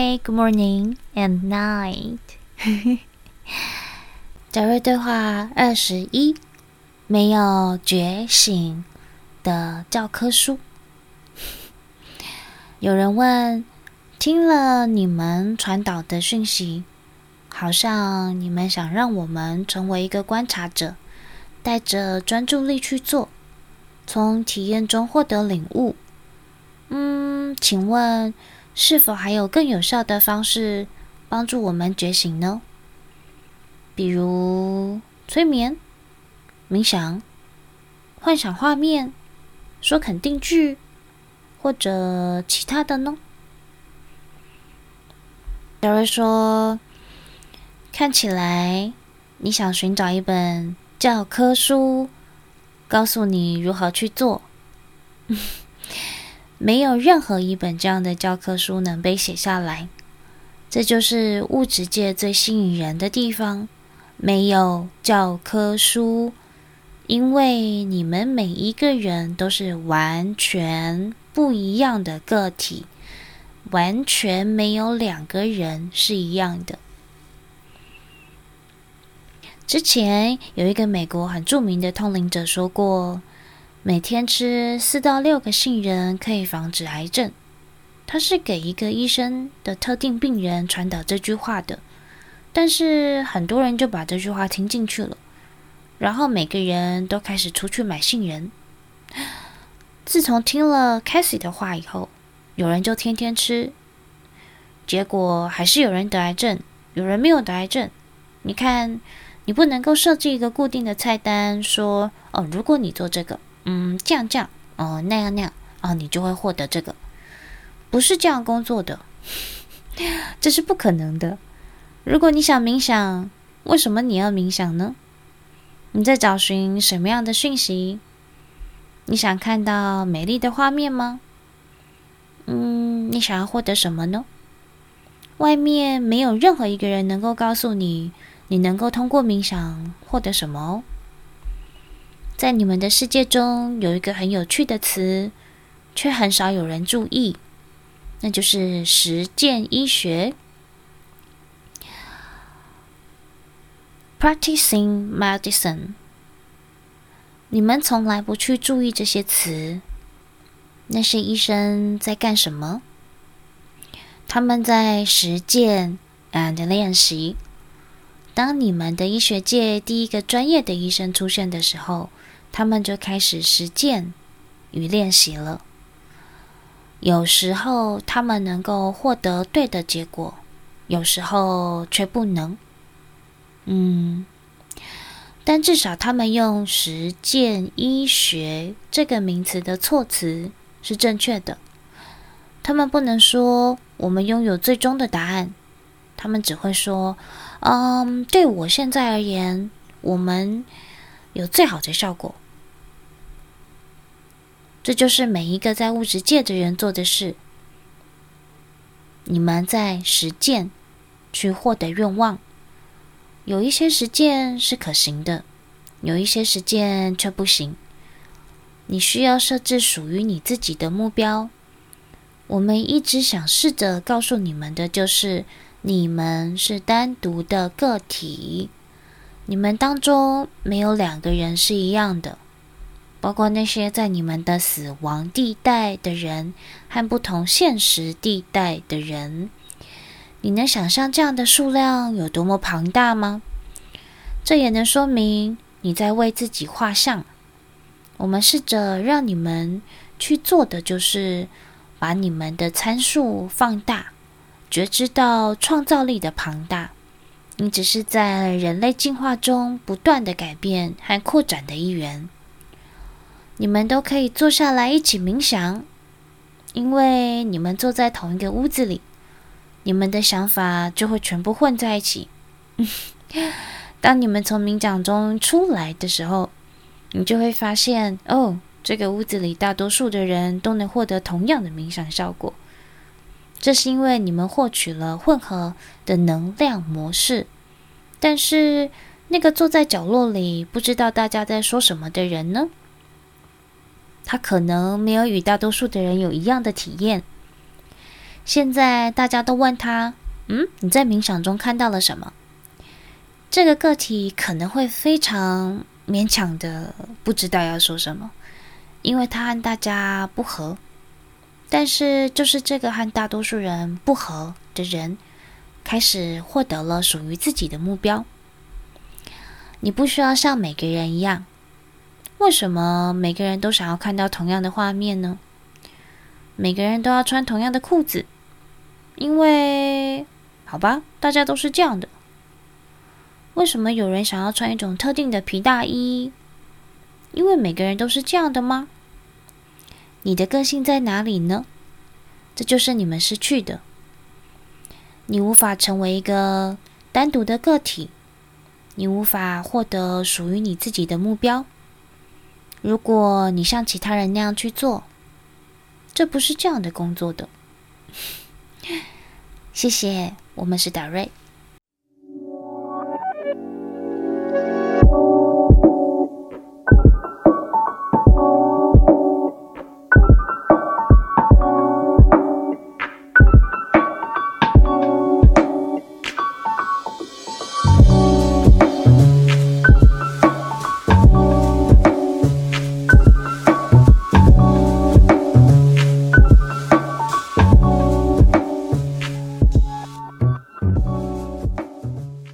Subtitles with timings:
[0.00, 2.20] Good morning and night。
[4.50, 6.34] 早日对话二十一，
[7.06, 8.82] 没有觉醒
[9.42, 10.58] 的教科书。
[12.80, 13.62] 有人问：
[14.18, 16.84] 听了你们传导的讯息，
[17.50, 20.94] 好像你们想让我们成为一个观察者，
[21.62, 23.28] 带着专注力去做，
[24.06, 25.94] 从体验中获得领悟。
[26.88, 28.32] 嗯，请问
[28.74, 30.86] 是否还有更有效的方式
[31.28, 32.62] 帮助我们觉醒呢？
[33.94, 35.76] 比如催眠、
[36.70, 37.20] 冥想、
[38.20, 39.12] 幻想画面、
[39.80, 40.78] 说肯定句，
[41.60, 43.18] 或者其他的呢？
[45.82, 46.78] 有人说，
[47.92, 48.92] 看起来
[49.38, 52.08] 你想寻找一本教科书，
[52.88, 54.42] 告诉你如何去做。
[56.62, 59.88] 没有任何一本这样的教科书能被写下来，
[60.68, 63.66] 这就是物质界最吸引人的地方。
[64.18, 66.34] 没有教科书，
[67.06, 72.84] 因为你们每一个人都是完全不一样的个体，
[73.70, 76.78] 完全没有两个人是一样的。
[79.66, 83.22] 之前有一个美国很著名的通灵者说过。
[83.82, 87.32] 每天吃四到六个杏仁可以防止癌症。
[88.06, 91.78] 他是给一个医生的特定病人传导这句话的，
[92.52, 95.16] 但是很多人就把这句话听进去了，
[95.98, 98.52] 然后每个人都开始出去买杏仁。
[100.04, 102.10] 自从听了 Cassie 的话以后，
[102.56, 103.72] 有人就天天吃，
[104.86, 106.58] 结果还是有人得癌症，
[106.92, 107.88] 有人没有得癌症。
[108.42, 109.00] 你看，
[109.46, 113.40] 你不能够设置一个固定的菜单，说哦，如果你做这个。
[113.64, 116.94] 嗯，这样这样，哦，那样那样，哦，你就会获得这个，
[117.90, 119.00] 不是这样工作的，
[120.40, 121.38] 这是不可能的。
[122.04, 123.30] 如果你想冥想，
[123.64, 124.94] 为什么你要冥想呢？
[125.92, 127.98] 你在找寻什么样的讯息？
[129.06, 131.20] 你想看到美丽的画面吗？
[132.46, 134.24] 嗯，你想要获得什么呢？
[135.38, 138.12] 外面没有任何一个人能够告诉你，
[138.48, 140.82] 你能够通过冥想获得什么哦。
[142.40, 145.30] 在你们的世界中，有一个很有趣的词，
[145.94, 147.36] 却很少有人注意，
[148.22, 150.32] 那就是实践医学
[154.18, 155.88] （practicing medicine）。
[157.50, 159.82] 你们从来不去注意这些词，
[160.86, 162.80] 那些医生在干什么？
[164.26, 165.98] 他们在实践
[166.32, 167.36] and 练习。
[168.32, 172.10] 当你们的医学界第一个专业的医生出现的时候，
[172.52, 174.12] 他们就开始实践
[174.70, 175.62] 与练习了。
[177.00, 180.34] 有时候他们能够获得对的结果，
[180.86, 182.56] 有时候却不能。
[183.64, 184.26] 嗯，
[185.44, 190.50] 但至少他们用“实践医学”这个名词的措辞
[190.82, 191.58] 是正确的。
[192.62, 195.54] 他们不能说我们拥有最终的答案，
[196.22, 197.16] 他们只会说
[197.60, 199.70] ：“嗯，对我现在而言，
[200.02, 200.66] 我们
[201.32, 202.34] 有最好的效果。”
[204.84, 207.34] 这就是每一个在物质界的人做的事。
[209.24, 210.70] 你们在实践，
[211.32, 212.38] 去获得愿望。
[213.46, 215.42] 有一些实践是可行的，
[216.02, 217.74] 有一些实践却不行。
[218.88, 221.48] 你需要设置属于你自己的目标。
[222.48, 225.44] 我们一直想试着告诉你们的就是，
[225.82, 228.68] 你们是单独的个体，
[229.46, 232.36] 你们当中没有两个人是一样的。
[233.20, 236.54] 包括那些在你们的死亡地带的人
[236.88, 239.50] 和不同现实地带的人，
[240.40, 243.42] 你能想象这样的数量有多么庞大吗？
[244.42, 247.24] 这也能说明你在为自己画像。
[248.16, 249.80] 我们试着让你们
[250.18, 251.48] 去做的就是
[251.98, 254.12] 把你们的参数放大，
[254.70, 256.92] 觉知到创造力的庞大。
[257.56, 262.28] 你只是在人类进化中不断的改变和扩展的一员。
[263.58, 265.84] 你们都可以坐下来一起冥想，
[266.72, 269.02] 因为你们坐在同一个屋子里，
[269.82, 272.28] 你们的想法就会全部混在一起。
[274.00, 276.48] 当你们从冥想中出来的时候，
[277.12, 282.54] 你就会发现，哦，这个屋子里大多数的人都能获得同样的冥想效果。
[283.60, 285.74] 这是因为你们获取了混合
[286.04, 287.46] 的能量模式。
[288.18, 288.90] 但是，
[289.28, 292.68] 那个坐在角落里不知道大家在说什么的人呢？
[294.24, 297.22] 他可能没有与大多数的人有一样的体验。
[298.44, 300.14] 现在大家都问他
[300.48, 302.32] ：“嗯，你在冥想中看到了什么？”
[303.50, 308.30] 这个个体可能会非常勉强的不知道要说什么，
[309.02, 310.76] 因为他和大家不合。
[311.70, 315.16] 但是，就是这个和大多数人不合的人，
[315.84, 318.24] 开始获得了属于自己的目标。
[319.78, 321.46] 你不需要像每个人一样。
[322.38, 325.38] 为什么每个人都想要看到同样的画面呢？
[326.56, 328.26] 每个人都要穿同样的裤子，
[329.14, 330.26] 因为，
[330.64, 332.08] 好吧，大家都是这样的。
[333.54, 336.32] 为什么有人想要穿一种特定的皮大衣？
[337.32, 338.88] 因为每个人都是这样的吗？
[340.22, 341.64] 你的个性在哪里呢？
[342.54, 343.80] 这就是你们失去的。
[345.26, 346.76] 你无法成为一个
[347.12, 348.10] 单独的个体，
[348.96, 351.64] 你无法获得属于你自己的目标。
[352.82, 355.04] 如果你像其他人那样去做，
[356.12, 357.48] 这不是这样的工作的。
[359.72, 361.30] 谢谢，我们是达瑞。